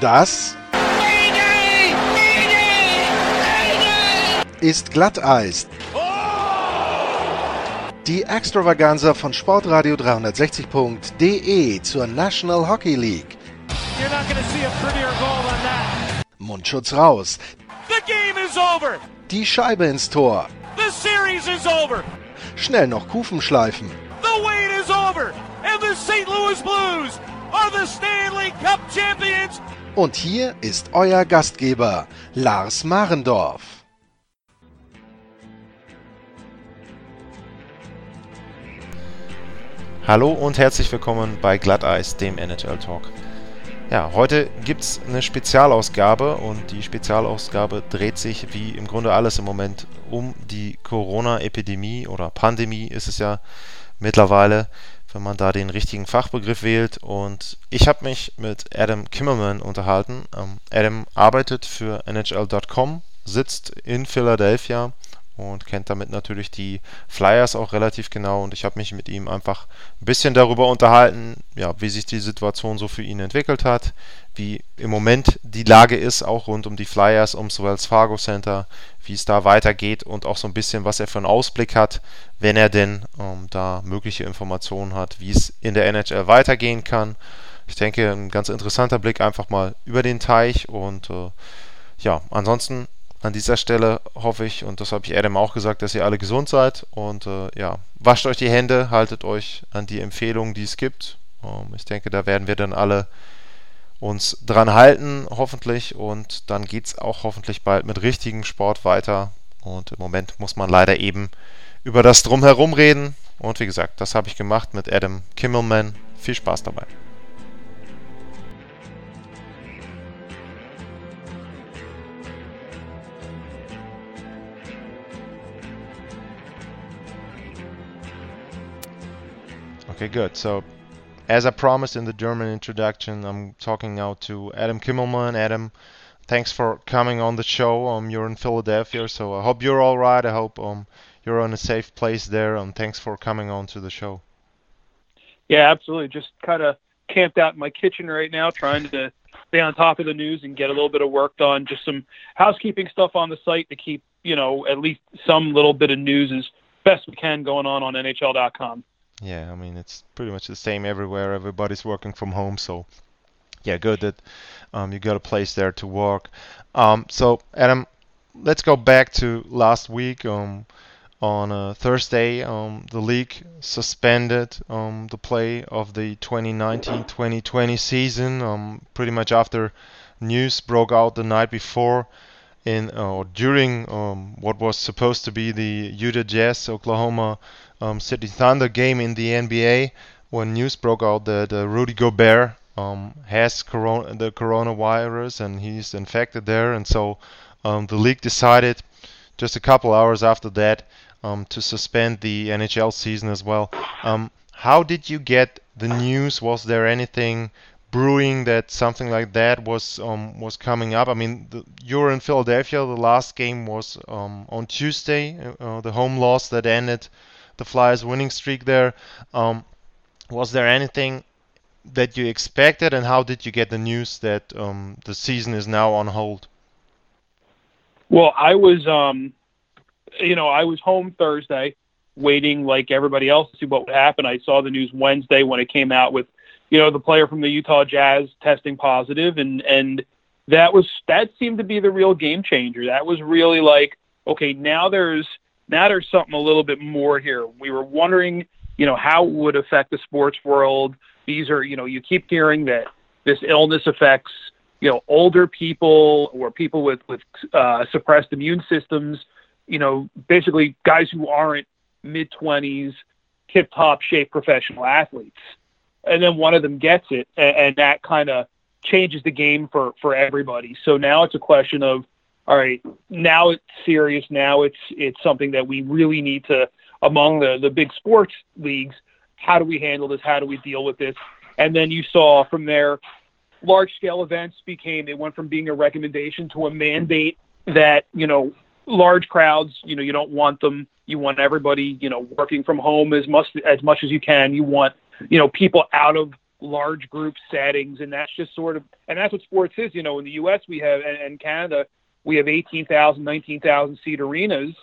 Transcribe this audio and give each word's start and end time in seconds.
Das 0.00 0.54
ist 4.60 4.90
Glatteis. 4.90 5.66
Die 8.06 8.22
Extravaganza 8.22 9.14
von 9.14 9.32
Sportradio 9.32 9.94
360.de 9.94 11.80
zur 11.80 12.06
National 12.06 12.68
Hockey 12.68 12.94
League. 12.94 13.38
Mundschutz 16.38 16.92
raus. 16.92 17.38
Die 19.30 19.46
Scheibe 19.46 19.86
ins 19.86 20.10
Tor. 20.10 20.48
Schnell 22.54 22.86
noch 22.86 23.08
Kufen 23.08 23.40
schleifen. 23.40 23.90
The 24.22 24.42
wait 24.44 24.70
is 24.78 24.90
over 24.90 25.32
and 25.64 25.80
the 25.80 25.94
St. 25.94 26.28
Louis 26.28 26.60
Blues 26.62 27.18
are 27.52 27.70
the 27.70 27.86
Stanley 27.86 28.50
Cup 28.62 28.80
champions. 28.90 29.60
Und 29.96 30.14
hier 30.14 30.54
ist 30.60 30.90
euer 30.92 31.24
Gastgeber, 31.24 32.06
Lars 32.34 32.84
Marendorf. 32.84 33.62
Hallo 40.06 40.32
und 40.32 40.58
herzlich 40.58 40.92
willkommen 40.92 41.38
bei 41.40 41.56
Glatteis, 41.56 42.14
dem 42.18 42.36
NHL 42.36 42.76
Talk. 42.76 43.10
Ja, 43.88 44.10
heute 44.12 44.50
gibt 44.66 44.82
es 44.82 45.00
eine 45.08 45.22
Spezialausgabe 45.22 46.36
und 46.36 46.72
die 46.72 46.82
Spezialausgabe 46.82 47.82
dreht 47.88 48.18
sich 48.18 48.52
wie 48.52 48.72
im 48.72 48.86
Grunde 48.86 49.14
alles 49.14 49.38
im 49.38 49.46
Moment 49.46 49.86
um 50.10 50.34
die 50.50 50.78
Corona-Epidemie 50.82 52.06
oder 52.06 52.28
Pandemie 52.28 52.86
ist 52.86 53.08
es 53.08 53.16
ja 53.16 53.40
mittlerweile, 53.98 54.68
wenn 55.16 55.22
man 55.22 55.38
da 55.38 55.50
den 55.50 55.70
richtigen 55.70 56.04
Fachbegriff 56.04 56.62
wählt. 56.62 56.98
Und 56.98 57.56
ich 57.70 57.88
habe 57.88 58.04
mich 58.04 58.34
mit 58.36 58.76
Adam 58.78 59.08
Kimmerman 59.10 59.62
unterhalten. 59.62 60.26
Ähm, 60.36 60.58
Adam 60.70 61.06
arbeitet 61.14 61.64
für 61.64 62.06
NHL.com, 62.06 63.00
sitzt 63.24 63.70
in 63.70 64.04
Philadelphia 64.04 64.92
und 65.36 65.66
kennt 65.66 65.90
damit 65.90 66.10
natürlich 66.10 66.50
die 66.50 66.80
Flyers 67.08 67.54
auch 67.54 67.72
relativ 67.72 68.10
genau 68.10 68.42
und 68.42 68.54
ich 68.54 68.64
habe 68.64 68.78
mich 68.78 68.92
mit 68.92 69.08
ihm 69.08 69.28
einfach 69.28 69.66
ein 70.00 70.06
bisschen 70.06 70.34
darüber 70.34 70.68
unterhalten, 70.68 71.36
ja, 71.54 71.74
wie 71.80 71.88
sich 71.88 72.06
die 72.06 72.20
Situation 72.20 72.78
so 72.78 72.88
für 72.88 73.02
ihn 73.02 73.20
entwickelt 73.20 73.64
hat, 73.64 73.92
wie 74.34 74.62
im 74.76 74.90
Moment 74.90 75.38
die 75.42 75.64
Lage 75.64 75.96
ist, 75.96 76.22
auch 76.22 76.46
rund 76.46 76.66
um 76.66 76.76
die 76.76 76.84
Flyers, 76.84 77.34
ums 77.34 77.62
Wells 77.62 77.86
Fargo 77.86 78.16
Center, 78.16 78.66
wie 79.04 79.14
es 79.14 79.24
da 79.24 79.44
weitergeht 79.44 80.02
und 80.02 80.26
auch 80.26 80.36
so 80.36 80.48
ein 80.48 80.54
bisschen, 80.54 80.84
was 80.84 81.00
er 81.00 81.06
für 81.06 81.18
einen 81.18 81.26
Ausblick 81.26 81.74
hat, 81.76 82.00
wenn 82.38 82.56
er 82.56 82.68
denn 82.68 83.02
ähm, 83.18 83.46
da 83.50 83.82
mögliche 83.84 84.24
Informationen 84.24 84.94
hat, 84.94 85.20
wie 85.20 85.30
es 85.30 85.52
in 85.60 85.74
der 85.74 85.86
NHL 85.86 86.26
weitergehen 86.26 86.84
kann. 86.84 87.16
Ich 87.66 87.74
denke, 87.74 88.10
ein 88.10 88.30
ganz 88.30 88.48
interessanter 88.48 88.98
Blick 88.98 89.20
einfach 89.20 89.48
mal 89.48 89.74
über 89.84 90.02
den 90.02 90.20
Teich 90.20 90.68
und 90.68 91.10
äh, 91.10 91.30
ja, 91.98 92.20
ansonsten 92.30 92.88
an 93.22 93.32
dieser 93.32 93.56
Stelle 93.56 94.00
hoffe 94.14 94.44
ich, 94.44 94.64
und 94.64 94.80
das 94.80 94.92
habe 94.92 95.06
ich 95.06 95.16
Adam 95.16 95.36
auch 95.36 95.54
gesagt, 95.54 95.82
dass 95.82 95.94
ihr 95.94 96.04
alle 96.04 96.18
gesund 96.18 96.48
seid 96.48 96.86
und 96.90 97.26
äh, 97.26 97.48
ja, 97.58 97.78
wascht 97.96 98.26
euch 98.26 98.36
die 98.36 98.50
Hände, 98.50 98.90
haltet 98.90 99.24
euch 99.24 99.62
an 99.70 99.86
die 99.86 100.00
Empfehlungen, 100.00 100.54
die 100.54 100.62
es 100.62 100.76
gibt. 100.76 101.18
Ähm, 101.42 101.74
ich 101.74 101.84
denke, 101.84 102.10
da 102.10 102.26
werden 102.26 102.46
wir 102.46 102.56
dann 102.56 102.72
alle 102.72 103.06
uns 103.98 104.38
dran 104.44 104.74
halten, 104.74 105.26
hoffentlich, 105.30 105.94
und 105.94 106.50
dann 106.50 106.64
geht 106.64 106.86
es 106.86 106.98
auch 106.98 107.22
hoffentlich 107.22 107.62
bald 107.62 107.86
mit 107.86 108.02
richtigem 108.02 108.44
Sport 108.44 108.84
weiter. 108.84 109.32
Und 109.62 109.92
im 109.92 109.98
Moment 109.98 110.38
muss 110.38 110.56
man 110.56 110.70
leider 110.70 111.00
eben 111.00 111.30
über 111.82 112.02
das 112.02 112.22
Drumherum 112.22 112.72
reden. 112.72 113.16
Und 113.38 113.58
wie 113.60 113.66
gesagt, 113.66 114.00
das 114.00 114.14
habe 114.14 114.28
ich 114.28 114.36
gemacht 114.36 114.74
mit 114.74 114.92
Adam 114.92 115.22
Kimmelman. 115.34 115.94
Viel 116.18 116.34
Spaß 116.34 116.62
dabei. 116.62 116.86
Okay, 129.96 130.08
good. 130.08 130.36
So, 130.36 130.62
as 131.26 131.46
I 131.46 131.50
promised 131.50 131.96
in 131.96 132.04
the 132.04 132.12
German 132.12 132.52
introduction, 132.52 133.24
I'm 133.24 133.54
talking 133.54 133.94
now 133.94 134.12
to 134.28 134.52
Adam 134.52 134.78
Kimmelman. 134.78 135.34
Adam, 135.34 135.72
thanks 136.26 136.52
for 136.52 136.82
coming 136.84 137.18
on 137.18 137.36
the 137.36 137.42
show. 137.42 137.88
Um, 137.88 138.10
you're 138.10 138.26
in 138.26 138.36
Philadelphia, 138.36 139.08
so 139.08 139.32
I 139.32 139.42
hope 139.42 139.62
you're 139.62 139.80
all 139.80 139.96
right. 139.96 140.22
I 140.22 140.32
hope 140.32 140.58
um, 140.58 140.86
you're 141.24 141.40
in 141.40 141.54
a 141.54 141.56
safe 141.56 141.94
place 141.94 142.26
there. 142.26 142.56
And 142.56 142.76
thanks 142.76 142.98
for 142.98 143.16
coming 143.16 143.48
on 143.48 143.66
to 143.68 143.80
the 143.80 143.88
show. 143.88 144.20
Yeah, 145.48 145.70
absolutely. 145.70 146.08
Just 146.08 146.28
kind 146.44 146.62
of 146.62 146.76
camped 147.08 147.38
out 147.38 147.54
in 147.54 147.58
my 147.58 147.70
kitchen 147.70 148.06
right 148.06 148.30
now, 148.30 148.50
trying 148.50 148.90
to 148.90 149.10
stay 149.48 149.60
on 149.60 149.74
top 149.74 149.98
of 149.98 150.04
the 150.04 150.12
news 150.12 150.44
and 150.44 150.58
get 150.58 150.68
a 150.68 150.74
little 150.74 150.90
bit 150.90 151.00
of 151.00 151.10
work 151.10 151.38
done. 151.38 151.64
Just 151.64 151.86
some 151.86 152.04
housekeeping 152.34 152.90
stuff 152.92 153.12
on 153.16 153.30
the 153.30 153.38
site 153.46 153.70
to 153.70 153.76
keep, 153.76 154.02
you 154.24 154.36
know, 154.36 154.66
at 154.66 154.78
least 154.78 155.00
some 155.26 155.54
little 155.54 155.72
bit 155.72 155.90
of 155.90 155.98
news 155.98 156.32
as 156.36 156.46
best 156.84 157.08
we 157.08 157.16
can 157.16 157.44
going 157.44 157.64
on 157.64 157.82
on 157.82 157.94
NHL.com. 157.94 158.84
Yeah, 159.22 159.50
I 159.50 159.54
mean 159.54 159.76
it's 159.76 160.04
pretty 160.14 160.30
much 160.32 160.46
the 160.46 160.56
same 160.56 160.84
everywhere. 160.84 161.32
Everybody's 161.34 161.84
working 161.84 162.12
from 162.12 162.32
home, 162.32 162.58
so 162.58 162.86
yeah, 163.64 163.78
good 163.78 164.00
that 164.00 164.20
um, 164.72 164.92
you 164.92 164.98
got 164.98 165.16
a 165.16 165.20
place 165.20 165.54
there 165.54 165.72
to 165.72 165.86
work. 165.86 166.30
Um, 166.74 167.06
so 167.08 167.40
Adam, 167.54 167.86
let's 168.34 168.62
go 168.62 168.76
back 168.76 169.12
to 169.14 169.44
last 169.48 169.88
week. 169.88 170.24
Um, 170.24 170.66
on 171.22 171.50
uh, 171.50 171.72
Thursday, 171.74 172.42
um, 172.42 172.84
the 172.90 173.00
league 173.00 173.42
suspended 173.60 174.58
um, 174.68 175.06
the 175.10 175.16
play 175.16 175.64
of 175.64 175.94
the 175.94 176.14
2019-2020 176.16 177.78
season. 177.78 178.42
Um, 178.42 178.82
pretty 178.92 179.12
much 179.12 179.32
after 179.32 179.72
news 180.20 180.60
broke 180.60 180.92
out 180.92 181.14
the 181.14 181.24
night 181.24 181.50
before 181.50 182.06
in 182.66 182.90
or 182.90 183.24
during 183.24 183.88
um, 183.88 184.34
what 184.40 184.58
was 184.58 184.76
supposed 184.76 185.24
to 185.24 185.32
be 185.32 185.52
the 185.52 185.92
Utah 185.94 186.24
Jazz 186.24 186.68
Oklahoma 186.68 187.38
um, 187.80 188.00
City 188.00 188.26
Thunder 188.26 188.68
game 188.68 189.00
in 189.00 189.14
the 189.14 189.28
NBA 189.30 189.92
when 190.30 190.52
news 190.52 190.74
broke 190.74 191.02
out 191.02 191.24
that 191.26 191.52
uh, 191.52 191.66
Rudy 191.68 191.94
Gobert 191.94 192.56
um, 192.76 193.14
has 193.26 193.62
corona, 193.62 194.14
the 194.14 194.32
coronavirus 194.32 195.40
and 195.40 195.60
he's 195.60 195.94
infected 195.94 196.44
there, 196.44 196.74
and 196.74 196.86
so 196.86 197.18
um, 197.64 197.86
the 197.86 197.96
league 197.96 198.20
decided 198.20 198.82
just 199.38 199.56
a 199.56 199.60
couple 199.60 199.94
hours 199.94 200.22
after 200.22 200.50
that 200.50 200.82
um, 201.22 201.44
to 201.46 201.62
suspend 201.62 202.20
the 202.20 202.48
NHL 202.48 202.92
season 202.92 203.28
as 203.28 203.44
well. 203.44 203.70
Um, 204.02 204.30
how 204.52 204.82
did 204.82 205.08
you 205.08 205.18
get 205.18 205.60
the 205.76 205.88
news? 205.88 206.42
Was 206.42 206.64
there 206.64 206.86
anything 206.86 207.50
brewing 207.96 208.44
that 208.44 208.70
something 208.70 209.08
like 209.08 209.32
that 209.32 209.64
was 209.64 209.98
um, 210.00 210.38
was 210.38 210.58
coming 210.58 210.92
up. 210.92 211.08
I 211.08 211.14
mean, 211.14 211.46
the, 211.48 211.64
you're 211.82 212.10
in 212.10 212.20
Philadelphia. 212.20 212.80
The 212.80 213.02
last 213.10 213.34
game 213.36 213.64
was 213.64 213.96
um, 214.06 214.44
on 214.50 214.66
Tuesday, 214.66 215.24
uh, 215.58 215.80
the 215.80 215.92
home 215.92 216.18
loss 216.18 216.50
that 216.50 216.66
ended 216.66 217.08
the 217.56 217.64
Flyers' 217.64 218.04
winning 218.04 218.28
streak 218.28 218.66
there. 218.66 218.92
Um, 219.32 219.64
was 220.30 220.52
there 220.52 220.68
anything 220.68 221.24
that 221.94 222.18
you 222.18 222.26
expected, 222.26 222.92
and 222.92 223.06
how 223.06 223.22
did 223.22 223.46
you 223.46 223.52
get 223.52 223.70
the 223.70 223.78
news 223.78 224.18
that 224.18 224.54
um, 224.54 224.98
the 225.06 225.14
season 225.14 225.54
is 225.54 225.66
now 225.66 225.92
on 225.94 226.06
hold? 226.08 226.48
Well, 228.10 228.34
I 228.36 228.56
was, 228.56 228.86
um, 228.86 229.32
you 230.20 230.36
know, 230.36 230.48
I 230.48 230.64
was 230.64 230.80
home 230.80 231.14
Thursday, 231.18 231.76
waiting 232.14 232.66
like 232.66 232.90
everybody 232.90 233.30
else 233.30 233.50
to 233.52 233.56
see 233.56 233.66
what 233.66 233.86
would 233.86 233.94
happen. 233.94 234.26
I 234.26 234.38
saw 234.38 234.60
the 234.60 234.70
news 234.70 234.92
Wednesday 234.92 235.42
when 235.44 235.60
it 235.60 235.70
came 235.70 235.92
out 235.92 236.12
with 236.12 236.26
you 236.70 236.78
know, 236.78 236.90
the 236.90 237.00
player 237.00 237.26
from 237.26 237.40
the 237.40 237.48
Utah 237.48 237.84
Jazz 237.84 238.28
testing 238.42 238.76
positive, 238.76 239.38
and 239.38 239.62
and 239.62 240.04
that 240.48 240.72
was 240.72 240.88
that 241.08 241.30
seemed 241.38 241.58
to 241.58 241.64
be 241.64 241.80
the 241.80 241.90
real 241.90 242.14
game 242.14 242.42
changer. 242.42 242.86
That 242.86 243.06
was 243.06 243.20
really 243.20 243.60
like, 243.60 243.96
okay, 244.26 244.52
now 244.52 244.88
there's 244.88 245.26
now 245.68 245.88
there's 245.88 246.08
something 246.10 246.34
a 246.34 246.38
little 246.40 246.64
bit 246.64 246.80
more 246.80 247.18
here. 247.18 247.46
We 247.46 247.70
were 247.70 247.84
wondering, 247.84 248.46
you 248.76 248.86
know, 248.86 248.96
how 248.96 249.24
it 249.26 249.30
would 249.30 249.56
affect 249.56 249.90
the 249.90 249.98
sports 249.98 250.38
world. 250.44 250.94
These 251.26 251.50
are, 251.50 251.62
you 251.62 251.76
know, 251.76 251.84
you 251.84 252.00
keep 252.00 252.26
hearing 252.28 252.64
that 252.66 252.86
this 253.24 253.38
illness 253.46 253.82
affects, 253.86 254.30
you 254.80 254.90
know, 254.90 255.02
older 255.08 255.46
people 255.46 256.30
or 256.32 256.50
people 256.50 256.82
with 256.82 257.00
with 257.08 257.20
uh, 257.52 257.84
suppressed 257.92 258.32
immune 258.32 258.62
systems. 258.68 259.18
You 259.68 259.78
know, 259.78 260.08
basically 260.28 260.76
guys 260.84 261.08
who 261.10 261.28
aren't 261.28 261.66
mid 262.02 262.30
twenties, 262.32 262.92
tip 263.52 263.70
top 263.72 264.02
shape 264.02 264.30
professional 264.30 264.84
athletes 264.84 265.38
and 266.06 266.22
then 266.22 266.36
one 266.36 266.54
of 266.54 266.62
them 266.62 266.78
gets 266.78 267.06
it, 267.10 267.28
and, 267.36 267.56
and 267.56 267.76
that 267.76 268.02
kind 268.02 268.30
of 268.30 268.46
changes 268.82 269.22
the 269.22 269.30
game 269.30 269.68
for 269.68 269.94
for 270.00 270.14
everybody. 270.14 270.76
So 270.84 270.96
now 270.96 271.24
it's 271.24 271.34
a 271.34 271.40
question 271.40 271.82
of 271.82 272.04
all 272.48 272.56
right, 272.56 272.80
now 273.10 273.50
it's 273.50 273.62
serious. 273.84 274.24
Now 274.30 274.62
it's 274.62 274.76
it's 274.90 275.20
something 275.22 275.50
that 275.52 275.66
we 275.66 275.82
really 275.82 276.22
need 276.22 276.44
to 276.44 276.68
among 277.02 277.40
the 277.40 277.58
the 277.58 277.70
big 277.70 277.92
sports 277.94 278.34
leagues. 278.56 278.94
How 279.36 279.58
do 279.58 279.64
we 279.64 279.78
handle 279.78 280.08
this? 280.08 280.20
How 280.22 280.40
do 280.40 280.46
we 280.46 280.56
deal 280.58 280.84
with 280.84 280.96
this? 280.98 281.14
And 281.58 281.74
then 281.74 281.90
you 281.90 282.02
saw 282.02 282.44
from 282.44 282.64
there, 282.64 283.00
large 283.62 283.94
scale 283.96 284.22
events 284.22 284.56
became 284.64 285.08
it 285.08 285.18
went 285.18 285.34
from 285.34 285.48
being 285.48 285.68
a 285.68 285.74
recommendation 285.74 286.48
to 286.50 286.66
a 286.66 286.70
mandate 286.70 287.38
that 287.66 288.06
you 288.14 288.26
know 288.26 288.52
large 288.86 289.28
crowds 289.28 289.72
you 289.84 289.96
know 289.96 290.02
you 290.02 290.12
don't 290.12 290.30
want 290.30 290.60
them 290.60 290.86
you 291.06 291.18
want 291.18 291.38
everybody 291.40 291.98
you 292.00 292.08
know 292.08 292.20
working 292.20 292.62
from 292.62 292.78
home 292.78 293.12
as 293.12 293.26
much 293.26 293.48
as 293.64 293.82
much 293.82 294.04
as 294.04 294.10
you 294.10 294.20
can 294.20 294.54
you 294.54 294.62
want 294.62 294.94
you 295.28 295.38
know, 295.38 295.48
people 295.48 295.84
out 295.92 296.16
of 296.16 296.32
large 296.60 297.08
group 297.10 297.34
settings, 297.50 298.00
and 298.00 298.12
that's 298.12 298.34
just 298.34 298.54
sort 298.54 298.76
of 298.76 298.84
and 299.08 299.18
that's 299.18 299.32
what 299.32 299.42
sports 299.42 299.74
is. 299.78 299.94
You 299.94 300.02
know, 300.02 300.18
in 300.18 300.24
the 300.24 300.32
U.S. 300.32 300.60
we 300.68 300.78
have 300.80 301.00
and, 301.00 301.16
and 301.16 301.40
Canada 301.40 301.86
we 302.26 302.36
have 302.36 302.48
18,000, 302.48 303.22
19,000 303.22 303.98
seat 304.04 304.20
arenas, 304.20 304.74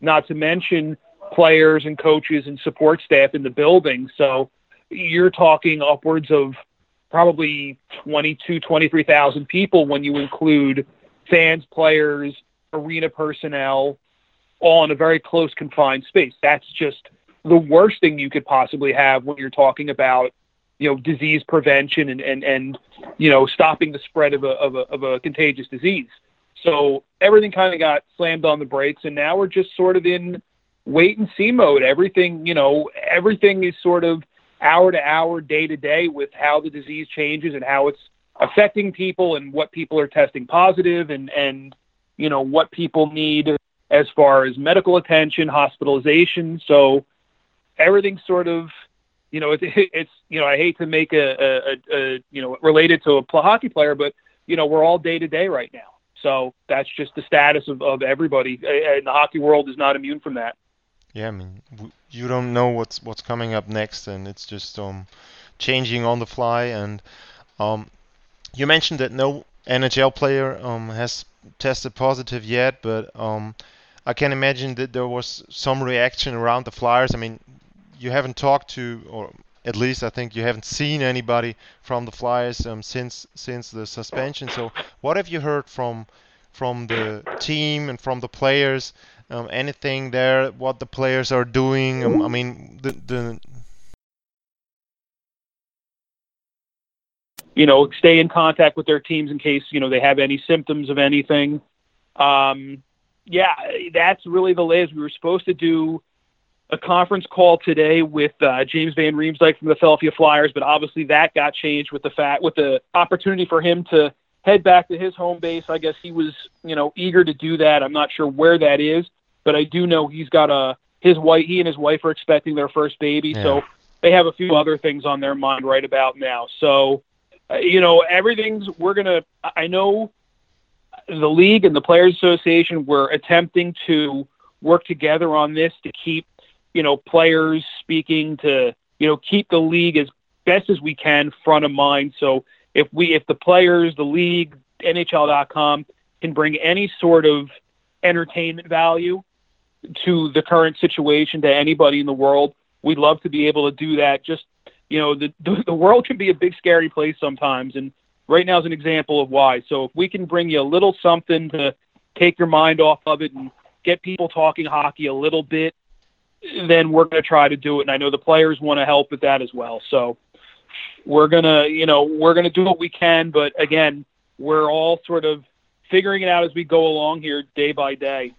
not 0.00 0.28
to 0.28 0.34
mention 0.34 0.96
players 1.32 1.84
and 1.84 1.98
coaches 1.98 2.46
and 2.46 2.58
support 2.60 3.02
staff 3.02 3.34
in 3.34 3.42
the 3.42 3.50
building. 3.50 4.08
So 4.16 4.48
you're 4.90 5.30
talking 5.30 5.82
upwards 5.82 6.30
of 6.30 6.54
probably 7.10 7.78
22, 8.04 8.60
23,000 8.60 9.48
people 9.48 9.86
when 9.86 10.04
you 10.04 10.16
include 10.18 10.86
fans, 11.28 11.64
players, 11.72 12.32
arena 12.72 13.08
personnel, 13.08 13.98
all 14.60 14.84
in 14.84 14.92
a 14.92 14.94
very 14.94 15.18
close 15.18 15.52
confined 15.52 16.04
space. 16.04 16.34
That's 16.42 16.66
just 16.72 17.08
the 17.44 17.56
worst 17.56 18.00
thing 18.00 18.18
you 18.18 18.30
could 18.30 18.44
possibly 18.44 18.92
have 18.92 19.24
when 19.24 19.36
you're 19.36 19.50
talking 19.50 19.90
about 19.90 20.32
you 20.78 20.88
know 20.88 20.96
disease 20.96 21.42
prevention 21.46 22.08
and 22.08 22.20
and 22.20 22.42
and 22.44 22.78
you 23.18 23.30
know 23.30 23.46
stopping 23.46 23.92
the 23.92 23.98
spread 24.00 24.34
of 24.34 24.44
a 24.44 24.50
of 24.50 24.74
a, 24.74 24.80
of 24.80 25.02
a 25.02 25.20
contagious 25.20 25.68
disease. 25.68 26.08
So 26.62 27.04
everything 27.20 27.52
kind 27.52 27.74
of 27.74 27.80
got 27.80 28.04
slammed 28.16 28.44
on 28.44 28.58
the 28.58 28.64
brakes, 28.64 29.02
and 29.04 29.14
now 29.14 29.36
we're 29.36 29.46
just 29.46 29.76
sort 29.76 29.96
of 29.96 30.06
in 30.06 30.42
wait 30.86 31.18
and 31.18 31.28
see 31.36 31.52
mode. 31.52 31.82
Everything 31.82 32.46
you 32.46 32.54
know, 32.54 32.90
everything 33.02 33.64
is 33.64 33.74
sort 33.82 34.04
of 34.04 34.22
hour 34.60 34.90
to 34.90 35.00
hour, 35.00 35.40
day 35.40 35.66
to 35.66 35.76
day 35.76 36.08
with 36.08 36.30
how 36.32 36.60
the 36.60 36.70
disease 36.70 37.06
changes 37.08 37.54
and 37.54 37.62
how 37.62 37.88
it's 37.88 38.00
affecting 38.40 38.90
people 38.90 39.36
and 39.36 39.52
what 39.52 39.70
people 39.70 40.00
are 40.00 40.08
testing 40.08 40.46
positive 40.46 41.10
and 41.10 41.30
and 41.30 41.76
you 42.16 42.28
know 42.28 42.40
what 42.40 42.70
people 42.70 43.10
need 43.12 43.56
as 43.90 44.06
far 44.16 44.44
as 44.44 44.56
medical 44.56 44.96
attention, 44.96 45.46
hospitalization. 45.46 46.60
So 46.66 47.04
everything's 47.78 48.24
sort 48.26 48.48
of 48.48 48.70
you 49.34 49.40
know, 49.40 49.50
it's, 49.60 49.62
it's 49.66 50.10
you 50.28 50.40
know, 50.40 50.46
I 50.46 50.56
hate 50.56 50.78
to 50.78 50.86
make 50.86 51.12
a, 51.12 51.72
a, 51.72 51.76
a 51.92 52.24
you 52.30 52.40
know 52.40 52.56
related 52.62 53.02
to 53.04 53.18
a 53.18 53.42
hockey 53.42 53.68
player, 53.68 53.94
but 53.94 54.14
you 54.46 54.56
know, 54.56 54.66
we're 54.66 54.84
all 54.84 54.98
day 54.98 55.18
to 55.18 55.26
day 55.26 55.48
right 55.48 55.70
now. 55.72 55.90
So 56.22 56.54
that's 56.68 56.88
just 56.88 57.14
the 57.16 57.22
status 57.22 57.68
of, 57.68 57.82
of 57.82 58.02
everybody, 58.02 58.54
and 58.64 59.06
the 59.06 59.10
hockey 59.10 59.40
world 59.40 59.68
is 59.68 59.76
not 59.76 59.96
immune 59.96 60.20
from 60.20 60.34
that. 60.34 60.56
Yeah, 61.12 61.28
I 61.28 61.30
mean, 61.32 61.62
you 62.10 62.28
don't 62.28 62.52
know 62.52 62.68
what's 62.68 63.02
what's 63.02 63.20
coming 63.20 63.54
up 63.54 63.68
next, 63.68 64.06
and 64.06 64.26
it's 64.28 64.46
just 64.46 64.78
um, 64.78 65.06
changing 65.58 66.04
on 66.04 66.20
the 66.20 66.26
fly. 66.26 66.64
And 66.64 67.02
um, 67.58 67.90
you 68.54 68.66
mentioned 68.66 69.00
that 69.00 69.12
no 69.12 69.44
NHL 69.66 70.14
player 70.14 70.58
um, 70.62 70.90
has 70.90 71.24
tested 71.58 71.94
positive 71.94 72.44
yet, 72.44 72.82
but 72.82 73.10
um, 73.18 73.54
I 74.06 74.12
can 74.14 74.32
imagine 74.32 74.76
that 74.76 74.92
there 74.92 75.08
was 75.08 75.42
some 75.50 75.82
reaction 75.82 76.34
around 76.34 76.64
the 76.64 76.70
Flyers. 76.70 77.14
I 77.14 77.18
mean, 77.18 77.40
you 78.04 78.10
haven't 78.10 78.36
talked 78.36 78.68
to, 78.70 79.02
or 79.08 79.32
at 79.64 79.76
least 79.76 80.02
I 80.02 80.10
think 80.10 80.36
you 80.36 80.42
haven't 80.42 80.66
seen 80.66 81.00
anybody 81.00 81.56
from 81.82 82.04
the 82.04 82.12
Flyers 82.12 82.66
um, 82.66 82.82
since 82.82 83.26
since 83.34 83.70
the 83.70 83.86
suspension. 83.86 84.48
So, 84.48 84.70
what 85.00 85.16
have 85.16 85.28
you 85.28 85.40
heard 85.40 85.66
from 85.66 86.06
from 86.52 86.86
the 86.86 87.24
team 87.40 87.88
and 87.88 87.98
from 87.98 88.20
the 88.20 88.28
players? 88.28 88.92
Um, 89.30 89.48
anything 89.50 90.10
there? 90.10 90.50
What 90.50 90.80
the 90.80 90.86
players 90.86 91.32
are 91.32 91.46
doing? 91.46 92.04
Um, 92.04 92.20
I 92.20 92.28
mean, 92.28 92.78
the 92.82 92.92
the 92.92 93.40
you 97.54 97.66
know, 97.66 97.88
stay 97.98 98.18
in 98.18 98.28
contact 98.28 98.76
with 98.76 98.86
their 98.86 99.00
teams 99.00 99.30
in 99.30 99.38
case 99.38 99.62
you 99.70 99.80
know 99.80 99.88
they 99.88 100.00
have 100.00 100.18
any 100.18 100.42
symptoms 100.46 100.90
of 100.90 100.98
anything. 100.98 101.62
Um, 102.16 102.82
yeah, 103.24 103.54
that's 103.94 104.26
really 104.26 104.52
the 104.52 104.62
latest. 104.62 104.94
We 104.94 105.00
were 105.00 105.08
supposed 105.08 105.46
to 105.46 105.54
do 105.54 106.02
a 106.74 106.78
conference 106.78 107.24
call 107.26 107.56
today 107.58 108.02
with 108.02 108.32
uh, 108.42 108.64
James 108.64 108.94
Van 108.94 109.14
Riemsdyk 109.14 109.58
from 109.58 109.68
the 109.68 109.76
Philadelphia 109.76 110.10
Flyers, 110.10 110.52
but 110.52 110.62
obviously 110.62 111.04
that 111.04 111.32
got 111.32 111.54
changed 111.54 111.92
with 111.92 112.02
the 112.02 112.10
fact 112.10 112.42
with 112.42 112.54
the 112.56 112.82
opportunity 112.92 113.46
for 113.46 113.62
him 113.62 113.84
to 113.84 114.12
head 114.42 114.62
back 114.62 114.88
to 114.88 114.98
his 114.98 115.14
home 115.14 115.38
base. 115.38 115.64
I 115.68 115.78
guess 115.78 115.94
he 116.02 116.12
was, 116.12 116.34
you 116.62 116.74
know, 116.74 116.92
eager 116.96 117.24
to 117.24 117.32
do 117.32 117.56
that. 117.58 117.82
I'm 117.82 117.92
not 117.92 118.10
sure 118.12 118.26
where 118.26 118.58
that 118.58 118.80
is, 118.80 119.06
but 119.44 119.54
I 119.54 119.64
do 119.64 119.86
know 119.86 120.08
he's 120.08 120.28
got 120.28 120.50
a 120.50 120.76
his 121.00 121.18
wife. 121.18 121.46
He 121.46 121.60
and 121.60 121.66
his 121.66 121.78
wife 121.78 122.04
are 122.04 122.10
expecting 122.10 122.54
their 122.54 122.68
first 122.68 122.98
baby, 122.98 123.30
yeah. 123.30 123.42
so 123.42 123.62
they 124.02 124.10
have 124.10 124.26
a 124.26 124.32
few 124.32 124.54
other 124.56 124.76
things 124.76 125.04
on 125.06 125.20
their 125.20 125.34
mind 125.34 125.64
right 125.64 125.84
about 125.84 126.18
now. 126.18 126.48
So, 126.58 127.02
uh, 127.50 127.56
you 127.56 127.80
know, 127.80 128.00
everything's 128.00 128.68
we're 128.78 128.94
gonna. 128.94 129.24
I 129.56 129.68
know 129.68 130.10
the 131.08 131.30
league 131.30 131.64
and 131.64 131.76
the 131.76 131.82
Players 131.82 132.14
Association 132.16 132.84
were 132.84 133.08
attempting 133.08 133.74
to 133.86 134.26
work 134.60 134.84
together 134.84 135.36
on 135.36 135.54
this 135.54 135.72
to 135.82 135.92
keep 135.92 136.26
you 136.74 136.82
know, 136.82 136.96
players 136.96 137.64
speaking 137.80 138.36
to, 138.38 138.74
you 138.98 139.06
know, 139.06 139.16
keep 139.16 139.48
the 139.48 139.60
league 139.60 139.96
as 139.96 140.08
best 140.44 140.68
as 140.68 140.80
we 140.80 140.94
can 140.94 141.32
front 141.44 141.64
of 141.64 141.70
mind. 141.70 142.12
So 142.18 142.44
if 142.74 142.88
we, 142.92 143.14
if 143.14 143.26
the 143.26 143.34
players, 143.34 143.94
the 143.96 144.04
league, 144.04 144.56
NHL.com 144.80 145.86
can 146.20 146.32
bring 146.34 146.56
any 146.56 146.92
sort 147.00 147.24
of 147.24 147.48
entertainment 148.02 148.68
value 148.68 149.22
to 150.04 150.32
the 150.32 150.42
current 150.42 150.76
situation 150.78 151.42
to 151.42 151.54
anybody 151.54 152.00
in 152.00 152.06
the 152.06 152.12
world, 152.12 152.54
we'd 152.82 152.98
love 152.98 153.20
to 153.22 153.28
be 153.28 153.46
able 153.46 153.70
to 153.70 153.76
do 153.76 153.96
that. 153.96 154.24
Just, 154.24 154.44
you 154.90 154.98
know, 154.98 155.14
the, 155.14 155.32
the, 155.64 155.74
world 155.74 156.06
can 156.06 156.16
be 156.16 156.30
a 156.30 156.34
big, 156.34 156.54
scary 156.56 156.88
place 156.88 157.16
sometimes. 157.20 157.76
And 157.76 157.92
right 158.26 158.44
now 158.44 158.58
is 158.58 158.66
an 158.66 158.72
example 158.72 159.22
of 159.22 159.30
why. 159.30 159.62
So 159.68 159.84
if 159.84 159.90
we 159.94 160.08
can 160.08 160.26
bring 160.26 160.50
you 160.50 160.60
a 160.60 160.62
little 160.62 160.96
something 161.02 161.50
to 161.50 161.74
take 162.16 162.38
your 162.38 162.48
mind 162.48 162.80
off 162.80 163.00
of 163.06 163.22
it 163.22 163.32
and 163.32 163.50
get 163.84 164.02
people 164.02 164.28
talking 164.28 164.66
hockey 164.66 165.06
a 165.06 165.14
little 165.14 165.42
bit 165.42 165.74
then 166.66 166.92
we're 166.92 167.04
going 167.04 167.22
to 167.22 167.26
try 167.26 167.48
to 167.48 167.56
do 167.56 167.80
it. 167.80 167.84
And 167.84 167.90
I 167.90 167.96
know 167.96 168.10
the 168.10 168.18
players 168.18 168.60
want 168.60 168.78
to 168.78 168.84
help 168.84 169.10
with 169.10 169.20
that 169.20 169.42
as 169.42 169.52
well. 169.52 169.80
So 169.90 170.16
we're 171.04 171.28
going 171.28 171.44
to, 171.44 171.68
you 171.68 171.86
know, 171.86 172.04
we're 172.04 172.34
going 172.34 172.44
to 172.44 172.50
do 172.50 172.64
what 172.64 172.78
we 172.78 172.88
can. 172.88 173.30
But 173.30 173.52
again, 173.60 174.04
we're 174.38 174.70
all 174.70 175.00
sort 175.06 175.24
of 175.24 175.44
figuring 175.90 176.22
it 176.22 176.28
out 176.28 176.44
as 176.44 176.54
we 176.54 176.64
go 176.64 176.86
along 176.86 177.22
here 177.22 177.44
day 177.54 177.72
by 177.72 177.94
day. 177.94 178.34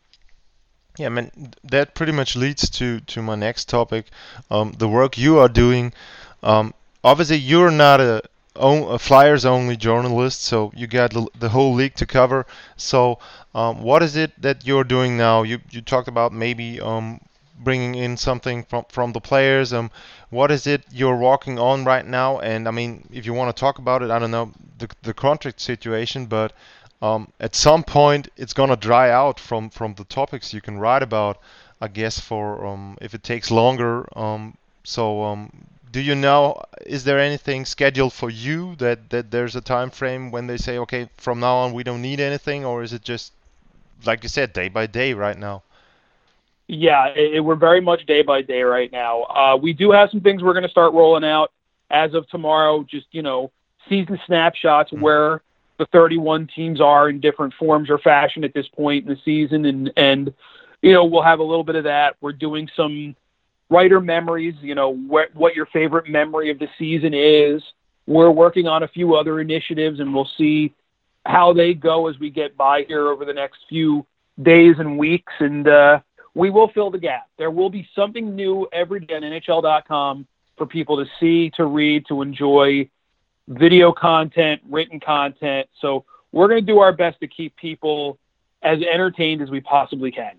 Yeah, 0.98 1.08
I 1.08 1.10
mean, 1.10 1.54
that 1.64 1.94
pretty 1.94 2.14
much 2.14 2.36
leads 2.36 2.70
to, 2.72 3.02
to 3.02 3.22
my 3.22 3.36
next 3.36 3.68
topic. 3.68 4.08
Um, 4.50 4.74
the 4.78 4.88
work 4.88 5.18
you 5.18 5.38
are 5.40 5.50
doing. 5.50 5.94
Um, 6.42 6.74
obviously, 7.04 7.38
you're 7.38 7.72
not 7.72 8.00
a, 8.00 8.22
a 8.56 8.98
Flyers 8.98 9.46
only 9.46 9.76
journalist, 9.76 10.44
so 10.44 10.72
you 10.76 10.88
got 10.88 11.12
the, 11.12 11.50
whole 11.50 11.74
league 11.74 11.96
to 11.96 12.06
cover. 12.06 12.46
So, 12.78 13.20
um, 13.54 13.82
what 13.82 14.04
is 14.04 14.16
it 14.16 14.42
that 14.42 14.66
you're 14.66 14.86
doing 14.86 15.18
now? 15.18 15.44
You 15.44 15.60
you 15.70 15.82
talked 15.82 16.08
about 16.08 16.32
maybe 16.32 16.80
um, 16.80 17.20
bringing 17.60 17.96
in 17.96 18.18
something 18.18 18.64
from 18.64 18.86
from 18.90 19.14
the 19.14 19.22
players. 19.22 19.74
Um, 19.74 19.92
what 20.30 20.52
is 20.52 20.68
it 20.68 20.84
you're 20.92 21.16
working 21.18 21.58
on 21.60 21.86
right 21.86 22.06
now? 22.06 22.40
And 22.40 22.68
I 22.68 22.72
mean, 22.72 23.08
if 23.12 23.26
you 23.26 23.34
want 23.34 23.56
to 23.56 23.60
talk 23.60 23.80
about 23.80 24.02
it, 24.04 24.12
I 24.12 24.20
don't 24.20 24.32
know 24.32 24.52
the 24.78 24.90
the 25.04 25.14
contract 25.14 25.60
situation, 25.62 26.26
but 26.26 26.54
um, 27.02 27.32
at 27.40 27.56
some 27.56 27.84
point 27.84 28.30
it's 28.38 28.54
gonna 28.54 28.76
dry 28.76 29.10
out 29.12 29.40
from 29.40 29.70
from 29.70 29.94
the 29.96 30.06
topics 30.06 30.54
you 30.54 30.62
can 30.62 30.78
write 30.78 31.04
about. 31.04 31.38
I 31.82 31.88
guess 31.90 32.20
for 32.20 32.66
um, 32.66 32.98
if 33.02 33.14
it 33.14 33.24
takes 33.24 33.52
longer. 33.52 34.08
Um, 34.18 34.58
so 34.84 35.24
um, 35.24 35.52
do 35.92 36.02
you 36.02 36.16
know 36.16 36.62
is 36.86 37.04
there 37.04 37.20
anything 37.20 37.66
scheduled 37.66 38.14
for 38.14 38.30
you 38.30 38.76
that 38.78 39.10
that 39.10 39.32
there's 39.32 39.56
a 39.56 39.62
time 39.62 39.90
frame 39.90 40.32
when 40.32 40.48
they 40.48 40.58
say 40.58 40.78
okay 40.80 41.10
from 41.18 41.40
now 41.40 41.56
on 41.58 41.74
we 41.74 41.84
don't 41.84 42.02
need 42.02 42.20
anything, 42.20 42.66
or 42.66 42.84
is 42.84 42.94
it 42.94 43.02
just 43.02 43.32
like 44.06 44.24
you 44.24 44.30
said 44.30 44.54
day 44.54 44.70
by 44.70 44.88
day 44.88 45.14
right 45.14 45.38
now? 45.38 45.64
Yeah, 46.68 47.08
it, 47.16 47.44
we're 47.44 47.56
very 47.56 47.82
much 47.82 48.06
day 48.06 48.24
by 48.24 48.42
day 48.42 48.64
right 48.64 48.92
now. 48.92 49.24
Uh, 49.24 49.58
we 49.62 49.74
do 49.74 49.92
have 49.92 50.10
some 50.10 50.22
things 50.22 50.42
we're 50.42 50.54
going 50.54 50.64
to 50.64 50.70
start 50.70 50.94
rolling 50.94 51.24
out 51.24 51.52
as 51.92 52.14
of 52.14 52.28
tomorrow. 52.30 52.84
Just 52.90 53.08
you 53.12 53.22
know, 53.22 53.52
season 53.88 54.20
snapshots 54.26 54.92
mm-hmm. 54.92 55.04
where 55.04 55.42
the 55.78 55.86
31 55.88 56.48
teams 56.56 56.82
are 56.82 57.10
in 57.10 57.20
different 57.20 57.54
forms 57.60 57.90
or 57.90 58.00
fashion 58.00 58.44
at 58.44 58.54
this 58.54 58.68
point 58.70 59.08
in 59.08 59.14
the 59.14 59.20
season, 59.24 59.66
and 59.66 59.92
and 59.96 60.34
you 60.82 60.94
know 60.94 61.06
we'll 61.06 61.22
have 61.22 61.40
a 61.40 61.44
little 61.44 61.64
bit 61.64 61.76
of 61.76 61.84
that. 61.84 62.16
We're 62.22 62.34
doing 62.34 62.70
some 62.76 63.16
writer 63.70 64.02
memories. 64.02 64.56
You 64.62 64.74
know 64.74 64.90
what 64.90 65.36
what 65.36 65.56
your 65.56 65.68
favorite 65.68 66.10
memory 66.10 66.50
of 66.50 66.58
the 66.58 66.68
season 66.80 67.14
is. 67.14 67.62
We're 68.08 68.32
working 68.32 68.68
on 68.68 68.84
a 68.84 68.88
few 68.88 69.16
other 69.16 69.40
initiatives, 69.40 70.00
and 70.00 70.14
we'll 70.14 70.30
see 70.38 70.74
how 71.26 71.54
they 71.54 71.74
go 71.74 72.08
as 72.08 72.20
we 72.20 72.30
get 72.30 72.56
by 72.56 72.84
here 72.88 73.08
over 73.08 73.26
the 73.26 73.34
next 73.34 73.60
few 73.68 74.06
days 74.42 74.76
and 74.80 74.98
weeks. 74.98 75.34
And 75.40 75.68
uh, 75.68 76.00
we 76.36 76.50
will 76.50 76.68
fill 76.68 76.92
the 76.92 77.00
gap. 77.00 77.28
There 77.38 77.50
will 77.50 77.70
be 77.70 77.88
something 77.96 78.36
new 78.36 78.68
every 78.72 79.00
day 79.00 79.16
on 79.16 79.22
NHL.com 79.22 80.28
for 80.58 80.66
people 80.66 81.04
to 81.04 81.10
see, 81.20 81.50
to 81.52 81.66
read, 81.66 82.06
to 82.08 82.22
enjoy 82.22 82.90
video 83.48 83.92
content, 83.92 84.62
written 84.70 85.00
content. 85.00 85.68
So 85.80 86.06
we're 86.32 86.48
going 86.48 86.64
to 86.64 86.72
do 86.72 86.80
our 86.80 86.94
best 86.94 87.20
to 87.22 87.28
keep 87.28 87.56
people 87.56 88.20
as 88.62 88.82
entertained 88.82 89.42
as 89.42 89.50
we 89.50 89.62
possibly 89.62 90.12
can. 90.12 90.38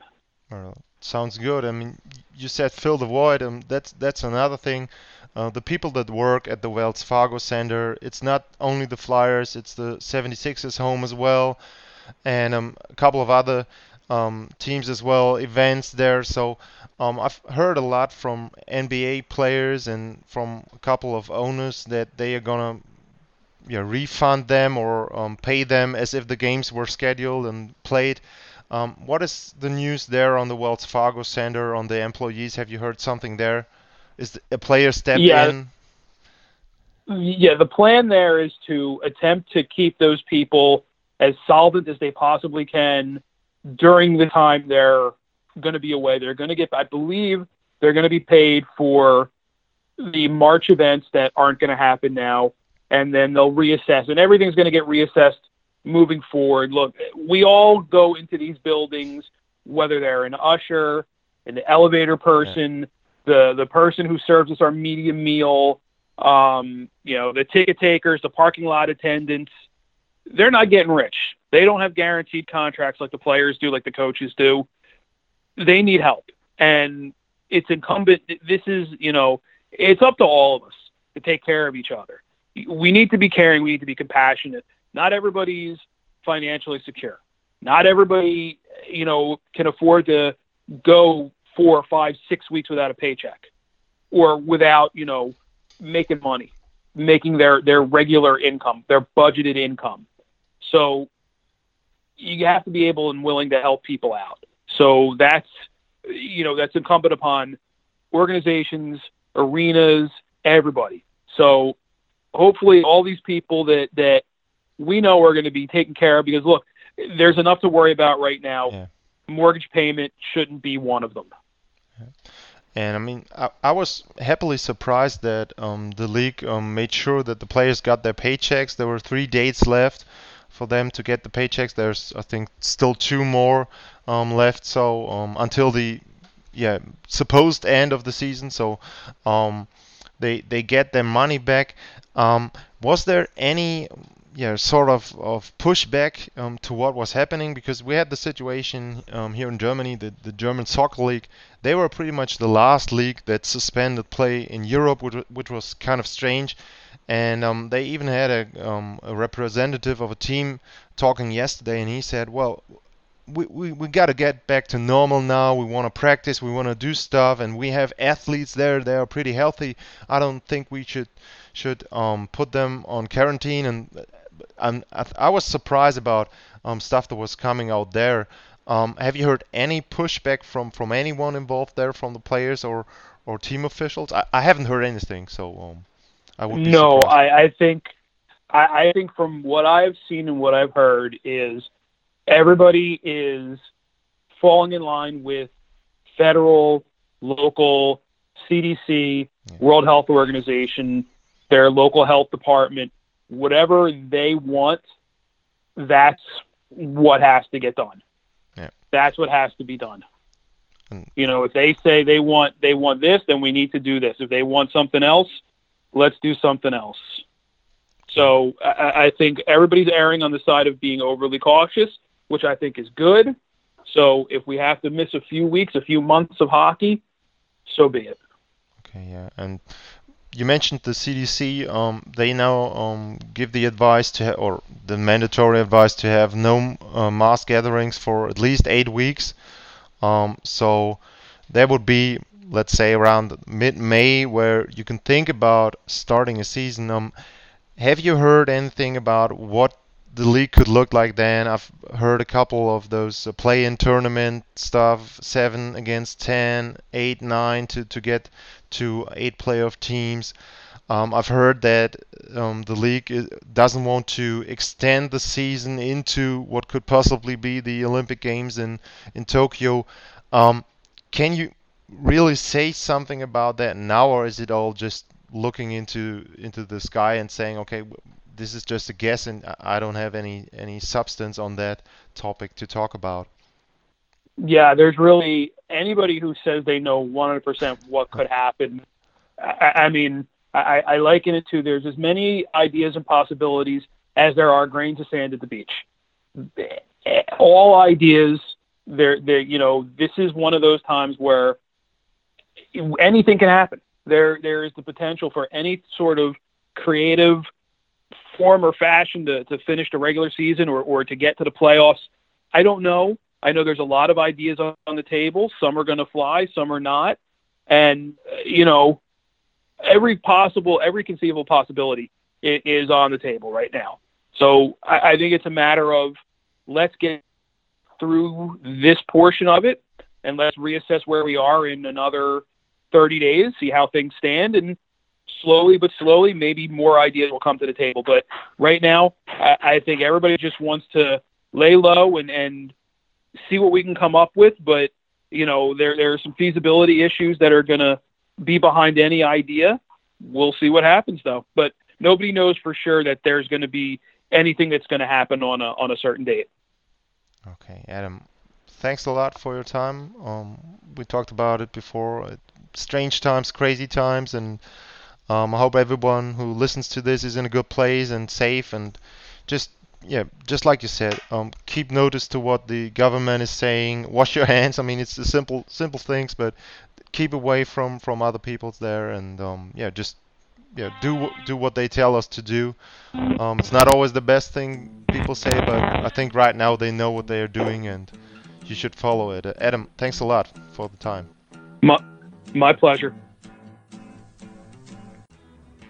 sounds 1.00 1.38
good. 1.38 1.64
I 1.64 1.70
mean, 1.72 1.98
you 2.36 2.48
said 2.48 2.72
fill 2.72 2.98
the 2.98 3.06
void, 3.06 3.40
and 3.42 3.62
that's 3.64 3.92
that's 3.92 4.22
another 4.22 4.56
thing. 4.56 4.88
Uh, 5.34 5.50
the 5.50 5.62
people 5.62 5.90
that 5.92 6.10
work 6.10 6.48
at 6.48 6.62
the 6.62 6.70
Wells 6.70 7.02
Fargo 7.02 7.38
Center, 7.38 7.96
it's 8.00 8.22
not 8.22 8.46
only 8.60 8.86
the 8.86 8.96
Flyers, 8.96 9.54
it's 9.54 9.74
the 9.74 9.96
76ers 9.98 10.78
home 10.78 11.04
as 11.04 11.12
well, 11.12 11.58
and 12.24 12.54
um, 12.54 12.76
a 12.88 12.94
couple 12.94 13.20
of 13.20 13.28
other 13.28 13.66
um, 14.10 14.50
teams 14.58 14.88
as 14.88 15.02
well, 15.02 15.36
events 15.36 15.90
there. 15.92 16.22
So 16.22 16.58
um, 16.98 17.20
I've 17.20 17.40
heard 17.50 17.76
a 17.76 17.82
lot 17.82 18.12
from 18.12 18.50
NBA 18.68 19.28
players 19.28 19.88
and 19.88 20.22
from 20.26 20.64
a 20.72 20.78
couple 20.78 21.16
of 21.16 21.30
owners 21.30 21.84
that 21.84 22.16
they 22.16 22.34
are 22.34 22.40
gonna 22.40 22.78
yeah, 23.68 23.80
refund 23.80 24.48
them 24.48 24.78
or 24.78 25.14
um, 25.16 25.36
pay 25.36 25.64
them 25.64 25.94
as 25.94 26.14
if 26.14 26.28
the 26.28 26.36
games 26.36 26.72
were 26.72 26.86
scheduled 26.86 27.46
and 27.46 27.74
played. 27.82 28.20
Um, 28.70 28.94
what 29.06 29.22
is 29.22 29.54
the 29.58 29.70
news 29.70 30.06
there 30.06 30.38
on 30.38 30.48
the 30.48 30.56
Wells 30.56 30.84
Fargo 30.84 31.22
Center 31.22 31.74
on 31.74 31.86
the 31.86 32.00
employees? 32.00 32.56
Have 32.56 32.70
you 32.70 32.78
heard 32.78 33.00
something 33.00 33.36
there? 33.36 33.66
Is 34.18 34.40
a 34.50 34.58
player 34.58 34.92
stepped 34.92 35.20
yeah. 35.20 35.48
in? 35.48 35.68
Yeah, 37.08 37.54
the 37.54 37.66
plan 37.66 38.08
there 38.08 38.40
is 38.40 38.52
to 38.66 39.00
attempt 39.04 39.52
to 39.52 39.62
keep 39.62 39.98
those 39.98 40.22
people 40.22 40.84
as 41.20 41.34
solvent 41.46 41.86
as 41.88 41.98
they 42.00 42.10
possibly 42.10 42.64
can 42.64 43.22
during 43.74 44.16
the 44.16 44.26
time 44.26 44.68
they're 44.68 45.10
going 45.60 45.72
to 45.72 45.80
be 45.80 45.92
away. 45.92 46.18
They're 46.18 46.34
going 46.34 46.48
to 46.48 46.54
get, 46.54 46.68
I 46.72 46.84
believe, 46.84 47.46
they're 47.80 47.92
going 47.92 48.04
to 48.04 48.10
be 48.10 48.20
paid 48.20 48.64
for 48.76 49.30
the 49.98 50.28
March 50.28 50.70
events 50.70 51.06
that 51.12 51.32
aren't 51.36 51.58
going 51.58 51.70
to 51.70 51.76
happen 51.76 52.14
now, 52.14 52.52
and 52.90 53.14
then 53.14 53.32
they'll 53.32 53.52
reassess, 53.52 54.08
and 54.08 54.18
everything's 54.18 54.54
going 54.54 54.66
to 54.66 54.70
get 54.70 54.84
reassessed 54.84 55.40
moving 55.84 56.22
forward. 56.30 56.72
Look, 56.72 56.94
we 57.16 57.44
all 57.44 57.80
go 57.80 58.14
into 58.14 58.36
these 58.36 58.58
buildings, 58.58 59.24
whether 59.64 60.00
they're 60.00 60.24
an 60.24 60.34
usher, 60.34 61.06
an 61.46 61.60
elevator 61.66 62.16
person, 62.16 62.80
yeah. 62.80 62.86
the 63.24 63.54
the 63.56 63.66
person 63.66 64.04
who 64.04 64.18
serves 64.18 64.50
us 64.50 64.60
our 64.60 64.70
media 64.70 65.12
meal, 65.12 65.80
um, 66.18 66.88
you 67.04 67.16
know, 67.16 67.32
the 67.32 67.44
ticket 67.44 67.78
takers, 67.78 68.20
the 68.22 68.30
parking 68.30 68.64
lot 68.64 68.90
attendants. 68.90 69.52
They're 70.26 70.50
not 70.50 70.70
getting 70.70 70.90
rich. 70.90 71.16
They 71.56 71.64
don't 71.64 71.80
have 71.80 71.94
guaranteed 71.94 72.46
contracts 72.46 73.00
like 73.00 73.10
the 73.10 73.18
players 73.18 73.58
do, 73.58 73.70
like 73.70 73.84
the 73.84 73.92
coaches 73.92 74.34
do. 74.36 74.66
They 75.56 75.82
need 75.82 76.00
help, 76.00 76.30
and 76.58 77.14
it's 77.48 77.70
incumbent. 77.70 78.22
This 78.46 78.62
is, 78.66 78.88
you 78.98 79.12
know, 79.12 79.40
it's 79.72 80.02
up 80.02 80.18
to 80.18 80.24
all 80.24 80.56
of 80.56 80.62
us 80.64 80.74
to 81.14 81.20
take 81.20 81.44
care 81.44 81.66
of 81.66 81.74
each 81.74 81.90
other. 81.90 82.22
We 82.68 82.92
need 82.92 83.10
to 83.10 83.18
be 83.18 83.28
caring. 83.28 83.62
We 83.62 83.72
need 83.72 83.80
to 83.80 83.86
be 83.86 83.94
compassionate 83.94 84.64
not 84.96 85.12
everybody's 85.12 85.78
financially 86.24 86.80
secure. 86.84 87.20
Not 87.60 87.86
everybody, 87.86 88.58
you 88.88 89.04
know, 89.04 89.38
can 89.54 89.66
afford 89.66 90.06
to 90.06 90.34
go 90.82 91.30
four, 91.54 91.84
five, 91.88 92.16
six 92.28 92.50
weeks 92.50 92.70
without 92.70 92.90
a 92.90 92.94
paycheck 92.94 93.46
or 94.10 94.38
without, 94.38 94.90
you 94.94 95.04
know, 95.04 95.34
making 95.80 96.20
money, 96.20 96.50
making 96.94 97.36
their, 97.36 97.60
their 97.60 97.82
regular 97.82 98.38
income, 98.40 98.84
their 98.88 99.02
budgeted 99.16 99.56
income. 99.56 100.06
So 100.72 101.08
you 102.16 102.46
have 102.46 102.64
to 102.64 102.70
be 102.70 102.86
able 102.88 103.10
and 103.10 103.22
willing 103.22 103.50
to 103.50 103.60
help 103.60 103.82
people 103.82 104.14
out. 104.14 104.44
So 104.76 105.16
that's, 105.18 105.48
you 106.04 106.44
know, 106.44 106.56
that's 106.56 106.74
incumbent 106.74 107.12
upon 107.12 107.58
organizations, 108.12 109.00
arenas, 109.34 110.10
everybody. 110.44 111.04
So 111.36 111.76
hopefully 112.34 112.82
all 112.82 113.02
these 113.02 113.20
people 113.20 113.64
that, 113.66 113.88
that 113.94 114.24
we 114.78 115.00
know 115.00 115.18
we're 115.18 115.34
going 115.34 115.44
to 115.44 115.50
be 115.50 115.66
taken 115.66 115.94
care 115.94 116.18
of 116.18 116.24
because 116.24 116.44
look, 116.44 116.64
there's 117.18 117.38
enough 117.38 117.60
to 117.60 117.68
worry 117.68 117.92
about 117.92 118.20
right 118.20 118.40
now. 118.40 118.70
Yeah. 118.70 118.86
Mortgage 119.28 119.68
payment 119.72 120.12
shouldn't 120.32 120.62
be 120.62 120.78
one 120.78 121.02
of 121.02 121.12
them. 121.12 121.26
And 122.76 122.94
I 122.94 122.98
mean, 122.98 123.24
I, 123.34 123.50
I 123.62 123.72
was 123.72 124.04
happily 124.18 124.58
surprised 124.58 125.22
that 125.22 125.52
um, 125.58 125.92
the 125.92 126.06
league 126.06 126.44
um, 126.44 126.74
made 126.74 126.92
sure 126.92 127.22
that 127.22 127.40
the 127.40 127.46
players 127.46 127.80
got 127.80 128.02
their 128.02 128.14
paychecks. 128.14 128.76
There 128.76 128.86
were 128.86 128.98
three 128.98 129.26
dates 129.26 129.66
left 129.66 130.04
for 130.56 130.66
them 130.66 130.90
to 130.92 131.02
get 131.02 131.22
the 131.22 131.28
paychecks. 131.28 131.74
There's, 131.74 132.12
I 132.16 132.22
think, 132.22 132.48
still 132.60 132.94
two 132.94 133.24
more 133.24 133.68
um, 134.08 134.34
left. 134.34 134.64
So 134.64 135.08
um, 135.08 135.36
until 135.38 135.70
the 135.70 136.00
yeah 136.52 136.78
supposed 137.06 137.66
end 137.66 137.92
of 137.92 138.04
the 138.04 138.12
season, 138.12 138.50
so 138.50 138.78
um, 139.24 139.68
they 140.18 140.40
they 140.40 140.62
get 140.62 140.92
their 140.92 141.04
money 141.04 141.38
back. 141.38 141.74
Um, 142.14 142.50
was 142.80 143.04
there 143.04 143.28
any 143.36 143.88
yeah, 144.36 144.54
sort 144.56 144.90
of, 144.90 145.18
of 145.18 145.50
pushback 145.56 146.28
um, 146.36 146.58
to 146.58 146.74
what 146.74 146.94
was 146.94 147.12
happening 147.12 147.54
because 147.54 147.82
we 147.82 147.94
had 147.94 148.10
the 148.10 148.16
situation 148.16 149.02
um, 149.10 149.32
here 149.32 149.48
in 149.48 149.56
Germany, 149.56 149.96
the, 149.96 150.12
the 150.22 150.32
German 150.32 150.66
soccer 150.66 151.02
league, 151.02 151.26
they 151.62 151.74
were 151.74 151.88
pretty 151.88 152.10
much 152.10 152.36
the 152.36 152.46
last 152.46 152.92
league 152.92 153.22
that 153.24 153.46
suspended 153.46 154.10
play 154.10 154.42
in 154.42 154.62
Europe, 154.62 155.02
which, 155.02 155.14
which 155.30 155.50
was 155.50 155.72
kind 155.72 155.98
of 155.98 156.06
strange. 156.06 156.54
And 157.08 157.44
um, 157.44 157.70
they 157.70 157.84
even 157.84 158.08
had 158.08 158.30
a, 158.30 158.68
um, 158.68 159.00
a 159.02 159.14
representative 159.14 160.02
of 160.02 160.10
a 160.10 160.14
team 160.14 160.60
talking 160.96 161.30
yesterday, 161.30 161.80
and 161.80 161.88
he 161.88 162.02
said, 162.02 162.28
well, 162.28 162.62
we, 163.26 163.46
we, 163.46 163.72
we 163.72 163.88
got 163.88 164.06
to 164.06 164.14
get 164.14 164.46
back 164.46 164.68
to 164.68 164.78
normal 164.78 165.22
now. 165.22 165.54
We 165.54 165.64
want 165.64 165.86
to 165.86 165.98
practice, 165.98 166.42
we 166.42 166.50
want 166.50 166.68
to 166.68 166.74
do 166.74 166.92
stuff, 166.92 167.40
and 167.40 167.56
we 167.56 167.70
have 167.70 167.92
athletes 167.98 168.52
there. 168.52 168.84
They 168.84 168.96
are 168.96 169.06
pretty 169.06 169.32
healthy. 169.32 169.76
I 170.10 170.18
don't 170.18 170.44
think 170.44 170.66
we 170.70 170.84
should 170.84 171.08
should 171.52 171.86
um, 171.90 172.28
put 172.32 172.52
them 172.52 172.84
on 172.86 173.06
quarantine. 173.06 173.64
And 173.64 174.06
I, 174.58 174.82
I 175.18 175.30
was 175.30 175.44
surprised 175.44 175.98
about 175.98 176.28
um, 176.64 176.80
stuff 176.80 177.08
that 177.08 177.16
was 177.16 177.34
coming 177.34 177.70
out 177.70 177.92
there. 177.92 178.28
Um, 178.66 178.96
have 178.96 179.16
you 179.16 179.26
heard 179.26 179.44
any 179.52 179.80
pushback 179.80 180.42
from, 180.42 180.70
from 180.70 180.90
anyone 180.92 181.36
involved 181.36 181.76
there, 181.76 181.92
from 181.92 182.12
the 182.12 182.18
players 182.18 182.64
or, 182.64 182.84
or 183.24 183.38
team 183.38 183.64
officials? 183.64 184.12
I, 184.12 184.24
I 184.32 184.40
haven't 184.40 184.66
heard 184.66 184.82
anything, 184.82 185.28
so 185.28 185.58
um, 185.60 185.84
I 186.38 186.46
would. 186.46 186.60
no, 186.60 186.98
I, 186.98 187.42
I 187.42 187.50
think 187.50 187.84
I, 188.50 188.88
I 188.88 188.92
think 188.92 189.14
from 189.14 189.42
what 189.42 189.66
I've 189.66 189.96
seen 190.08 190.28
and 190.28 190.40
what 190.40 190.54
I've 190.54 190.72
heard 190.72 191.18
is 191.24 191.68
everybody 192.26 193.00
is 193.02 193.58
falling 194.40 194.72
in 194.72 194.82
line 194.82 195.22
with 195.22 195.50
federal, 196.16 196.84
local, 197.20 198.02
CDC, 198.48 199.28
yeah. 199.50 199.56
World 199.58 199.84
Health 199.84 200.10
Organization, 200.10 201.04
their 201.50 201.70
local 201.70 202.04
health 202.04 202.30
department 202.30 202.92
whatever 203.28 203.90
they 203.92 204.34
want, 204.34 204.80
that's 205.76 206.22
what 206.70 207.20
has 207.20 207.46
to 207.48 207.58
get 207.58 207.74
done. 207.74 208.02
Yeah. 208.56 208.70
That's 208.90 209.18
what 209.18 209.28
has 209.28 209.52
to 209.54 209.64
be 209.64 209.76
done. 209.76 210.04
Mm. 210.90 211.08
You 211.16 211.26
know, 211.26 211.44
if 211.44 211.52
they 211.52 211.74
say 211.82 212.04
they 212.04 212.20
want 212.20 212.54
they 212.60 212.74
want 212.74 213.00
this, 213.00 213.22
then 213.26 213.40
we 213.40 213.52
need 213.52 213.72
to 213.72 213.80
do 213.80 214.00
this. 214.00 214.16
If 214.20 214.30
they 214.30 214.42
want 214.42 214.72
something 214.72 215.02
else, 215.02 215.28
let's 215.92 216.16
do 216.22 216.34
something 216.34 216.72
else. 216.72 216.98
So 218.08 218.54
I, 218.64 219.06
I 219.06 219.12
think 219.18 219.42
everybody's 219.46 219.88
erring 219.88 220.22
on 220.22 220.30
the 220.30 220.38
side 220.40 220.66
of 220.66 220.80
being 220.80 221.00
overly 221.00 221.38
cautious, 221.38 221.90
which 222.28 222.44
I 222.44 222.54
think 222.54 222.78
is 222.78 222.88
good. 222.90 223.34
So 223.92 224.26
if 224.30 224.46
we 224.46 224.56
have 224.56 224.80
to 224.82 224.90
miss 224.90 225.14
a 225.14 225.20
few 225.20 225.46
weeks, 225.46 225.74
a 225.74 225.80
few 225.80 226.00
months 226.00 226.40
of 226.40 226.48
hockey, 226.48 227.02
so 227.74 227.88
be 227.88 228.00
it. 228.00 228.18
Okay, 228.80 229.08
yeah, 229.10 229.28
and 229.36 229.60
you 230.36 230.44
mentioned 230.44 230.80
the 230.84 230.94
CDC. 230.94 231.66
Um, 231.66 232.02
they 232.16 232.32
now 232.32 232.72
um, 232.74 233.18
give 233.34 233.52
the 233.52 233.64
advice 233.64 234.10
to 234.12 234.26
ha- 234.26 234.32
or 234.32 234.62
the 234.86 234.96
mandatory 234.98 235.60
advice 235.60 235.94
to 235.96 236.06
have 236.08 236.34
no 236.34 236.76
uh, 236.92 237.10
mass 237.10 237.44
gatherings 237.44 237.98
for 237.98 238.28
at 238.28 238.38
least 238.38 238.68
eight 238.68 238.88
weeks. 238.88 239.34
Um, 240.02 240.38
so 240.44 240.98
that 241.50 241.68
would 241.68 241.86
be, 241.86 242.18
let's 242.50 242.72
say, 242.72 242.92
around 242.92 243.36
mid-May, 243.46 244.26
where 244.26 244.68
you 244.70 244.84
can 244.84 244.98
think 244.98 245.28
about 245.28 245.76
starting 245.86 246.40
a 246.40 246.44
season. 246.44 246.90
Um, 246.90 247.12
have 247.78 248.00
you 248.00 248.16
heard 248.16 248.48
anything 248.50 248.96
about 248.96 249.32
what 249.38 249.76
the 250.16 250.28
league 250.28 250.52
could 250.52 250.66
look 250.68 250.94
like 250.94 251.14
then? 251.14 251.46
I've 251.46 251.70
heard 251.94 252.22
a 252.22 252.24
couple 252.24 252.74
of 252.74 252.88
those 252.88 253.26
uh, 253.26 253.32
play-in 253.32 253.76
tournament 253.76 254.44
stuff, 254.56 255.18
seven 255.22 255.76
against 255.76 256.20
10, 256.20 256.78
8, 256.92 257.22
9 257.22 257.66
to 257.68 257.84
to 257.84 258.00
get 258.00 258.30
to 258.70 259.06
eight 259.14 259.38
playoff 259.38 259.78
teams. 259.78 260.32
Um, 260.88 261.12
I've 261.12 261.28
heard 261.28 261.62
that 261.62 261.96
um, 262.34 262.62
the 262.62 262.74
league 262.74 263.10
is, 263.10 263.28
doesn't 263.52 263.84
want 263.84 264.06
to 264.08 264.44
extend 264.48 265.10
the 265.10 265.20
season 265.20 265.78
into 265.78 266.40
what 266.42 266.68
could 266.68 266.86
possibly 266.86 267.36
be 267.36 267.60
the 267.60 267.84
Olympic 267.84 268.20
Games 268.20 268.56
in 268.56 268.80
in 269.14 269.24
Tokyo. 269.24 269.84
Um, 270.32 270.64
can 271.10 271.34
you 271.34 271.52
really 271.88 272.36
say 272.36 272.72
something 272.72 273.22
about 273.22 273.58
that 273.58 273.76
now, 273.76 274.08
or 274.08 274.26
is 274.26 274.40
it 274.40 274.50
all 274.50 274.72
just 274.72 275.04
looking 275.32 275.72
into 275.72 276.24
into 276.38 276.64
the 276.64 276.80
sky 276.80 277.14
and 277.14 277.30
saying, 277.30 277.58
okay, 277.58 277.82
this 278.36 278.54
is 278.54 278.64
just 278.64 278.90
a 278.90 278.92
guess, 278.92 279.26
and 279.26 279.44
I 279.60 279.80
don't 279.80 279.94
have 279.94 280.14
any 280.14 280.48
any 280.52 280.80
substance 280.80 281.38
on 281.38 281.56
that 281.56 281.82
topic 282.14 282.54
to 282.56 282.66
talk 282.66 282.94
about? 282.94 283.28
yeah, 284.36 284.74
there's 284.74 284.98
really 284.98 285.52
anybody 285.70 286.18
who 286.18 286.34
says 286.44 286.64
they 286.64 286.78
know 286.78 287.04
100% 287.04 287.88
what 287.88 288.10
could 288.10 288.26
happen. 288.28 288.84
I, 289.42 289.72
I 289.76 289.88
mean, 289.88 290.26
I, 290.52 290.80
I 290.80 290.96
liken 290.98 291.34
it 291.34 291.46
to 291.50 291.62
there's 291.62 291.86
as 291.86 291.96
many 291.96 292.44
ideas 292.54 292.96
and 292.96 293.04
possibilities 293.04 293.82
as 294.16 294.34
there 294.34 294.52
are 294.52 294.66
grains 294.66 295.00
of 295.00 295.08
sand 295.08 295.34
at 295.34 295.40
the 295.40 295.46
beach. 295.46 295.72
All 297.38 297.80
ideas, 297.80 298.40
there, 298.86 299.20
there. 299.20 299.40
You 299.40 299.58
know, 299.58 299.88
this 299.98 300.10
is 300.16 300.32
one 300.32 300.54
of 300.54 300.60
those 300.60 300.82
times 300.82 301.16
where 301.18 301.56
anything 302.98 303.38
can 303.38 303.48
happen. 303.48 303.80
There, 304.06 304.38
there 304.40 304.64
is 304.64 304.72
the 304.76 304.82
potential 304.82 305.30
for 305.30 305.48
any 305.50 305.82
sort 305.96 306.18
of 306.18 306.36
creative 306.74 307.42
form 308.36 308.64
or 308.64 308.72
fashion 308.72 309.26
to, 309.26 309.44
to 309.44 309.58
finish 309.58 309.88
the 309.90 309.98
regular 309.98 310.30
season 310.30 310.68
or, 310.68 310.82
or 310.82 311.04
to 311.04 311.16
get 311.16 311.38
to 311.38 311.44
the 311.44 311.50
playoffs. 311.50 312.00
I 312.52 312.62
don't 312.62 312.82
know 312.82 313.18
I 313.42 313.52
know 313.52 313.62
there's 313.62 313.78
a 313.78 313.84
lot 313.84 314.10
of 314.10 314.18
ideas 314.18 314.58
on, 314.58 314.74
on 314.86 314.96
the 314.96 315.02
table. 315.02 315.52
Some 315.60 315.78
are 315.78 315.84
going 315.84 315.98
to 315.98 316.06
fly, 316.06 316.48
some 316.54 316.72
are 316.72 316.80
not, 316.80 317.18
and 317.66 318.14
you 318.44 318.64
know, 318.64 319.00
every 319.82 320.16
possible, 320.16 320.80
every 320.82 321.04
conceivable 321.04 321.44
possibility 321.44 322.10
is, 322.42 322.62
is 322.64 322.90
on 322.90 323.10
the 323.12 323.18
table 323.18 323.52
right 323.52 323.72
now. 323.72 324.00
So 324.36 324.78
I, 324.82 325.12
I 325.12 325.16
think 325.16 325.32
it's 325.32 325.46
a 325.46 325.50
matter 325.50 325.92
of 325.92 326.14
let's 326.66 326.96
get 326.96 327.22
through 328.00 328.58
this 328.64 328.98
portion 329.08 329.46
of 329.46 329.64
it 329.64 329.82
and 330.24 330.36
let's 330.36 330.56
reassess 330.56 331.02
where 331.06 331.24
we 331.24 331.36
are 331.36 331.66
in 331.66 331.86
another 331.86 332.42
30 332.90 333.20
days, 333.20 333.52
see 333.60 333.70
how 333.70 333.86
things 333.86 334.12
stand, 334.18 334.56
and 334.56 334.76
slowly 335.42 335.76
but 335.76 335.90
slowly, 335.98 336.32
maybe 336.34 336.68
more 336.68 336.98
ideas 336.98 337.30
will 337.30 337.40
come 337.40 337.58
to 337.58 337.66
the 337.66 337.72
table. 337.72 338.02
But 338.02 338.26
right 338.58 338.80
now, 338.80 339.14
I, 339.26 339.56
I 339.60 339.80
think 339.80 340.00
everybody 340.00 340.36
just 340.36 340.60
wants 340.60 340.86
to 340.92 341.22
lay 341.52 341.76
low 341.76 342.16
and, 342.18 342.30
and 342.30 342.72
see 343.48 343.58
what 343.58 343.72
we 343.72 343.82
can 343.82 343.94
come 343.94 344.14
up 344.14 344.32
with. 344.34 344.54
But 344.60 344.90
you 345.30 345.46
know, 345.46 345.74
there 345.74 345.96
there 345.96 346.12
are 346.12 346.18
some 346.18 346.34
feasibility 346.34 347.02
issues 347.02 347.38
that 347.38 347.52
are 347.52 347.62
going 347.62 347.80
to 347.80 348.00
be 348.42 348.58
behind 348.58 348.98
any 348.98 349.22
idea. 349.22 349.80
We'll 350.20 350.54
see 350.54 350.70
what 350.70 350.84
happens 350.84 351.20
though. 351.24 351.44
But 351.54 351.72
nobody 352.00 352.32
knows 352.32 352.56
for 352.58 352.74
sure 352.74 353.04
that 353.04 353.20
there's 353.24 353.48
going 353.48 353.62
to 353.62 353.68
be 353.68 354.00
anything 354.32 354.70
that's 354.70 354.86
going 354.86 355.00
to 355.00 355.06
happen 355.06 355.42
on 355.42 355.60
a 355.60 355.72
on 355.72 355.90
a 355.90 355.96
certain 355.96 356.24
date. 356.24 356.48
Okay, 357.46 357.84
Adam. 357.88 358.22
Thanks 358.68 359.06
a 359.06 359.10
lot 359.10 359.38
for 359.38 359.54
your 359.54 359.64
time. 359.64 360.14
Um, 360.22 360.58
we 360.96 361.04
talked 361.04 361.30
about 361.30 361.60
it 361.60 361.72
before. 361.72 362.36
Strange 362.74 363.22
times, 363.22 363.50
crazy 363.50 363.86
times, 363.86 364.34
and 364.34 364.58
um, 365.28 365.54
I 365.54 365.58
hope 365.58 365.74
everyone 365.74 366.34
who 366.34 366.52
listens 366.52 366.88
to 366.90 367.02
this 367.02 367.24
is 367.24 367.36
in 367.36 367.46
a 367.46 367.50
good 367.50 367.68
place 367.68 368.10
and 368.10 368.30
safe 368.30 368.72
and 368.72 368.98
just 369.46 369.70
yeah, 370.08 370.24
just 370.46 370.64
like 370.64 370.82
you 370.82 370.88
said, 370.88 371.18
um, 371.30 371.50
keep 371.66 371.90
notice 371.90 372.28
to 372.28 372.38
what 372.38 372.68
the 372.68 372.90
government 372.90 373.42
is 373.42 373.50
saying. 373.50 374.08
Wash 374.10 374.36
your 374.36 374.46
hands. 374.46 374.78
I 374.78 374.82
mean, 374.82 375.00
it's 375.00 375.16
the 375.16 375.24
simple 375.24 375.64
simple 375.68 375.98
things, 375.98 376.34
but 376.34 376.54
keep 377.12 377.32
away 377.32 377.64
from 377.64 377.98
from 377.98 378.22
other 378.22 378.38
people 378.38 378.74
there, 378.78 379.10
and 379.10 379.40
um, 379.40 379.72
yeah, 379.74 379.90
just 379.90 380.16
yeah, 380.76 380.90
do 381.00 381.28
do 381.44 381.56
what 381.56 381.74
they 381.74 381.88
tell 381.88 382.14
us 382.14 382.26
to 382.28 382.42
do. 382.42 382.74
Um, 383.14 383.58
it's 383.58 383.72
not 383.72 383.88
always 383.88 384.12
the 384.12 384.20
best 384.20 384.52
thing 384.52 385.04
people 385.10 385.34
say, 385.34 385.58
but 385.64 385.80
I 385.80 386.08
think 386.08 386.34
right 386.34 386.54
now 386.54 386.76
they 386.76 386.90
know 386.92 387.10
what 387.10 387.26
they 387.26 387.40
are 387.40 387.48
doing, 387.48 387.88
and 387.88 388.10
you 388.64 388.74
should 388.74 388.94
follow 388.94 389.30
it. 389.30 389.46
Uh, 389.46 389.54
Adam, 389.58 389.88
thanks 389.96 390.20
a 390.20 390.24
lot 390.24 390.52
for 390.72 390.88
the 390.88 390.96
time. 390.98 391.28
My, 391.82 391.98
my 392.54 392.72
pleasure. 392.72 393.14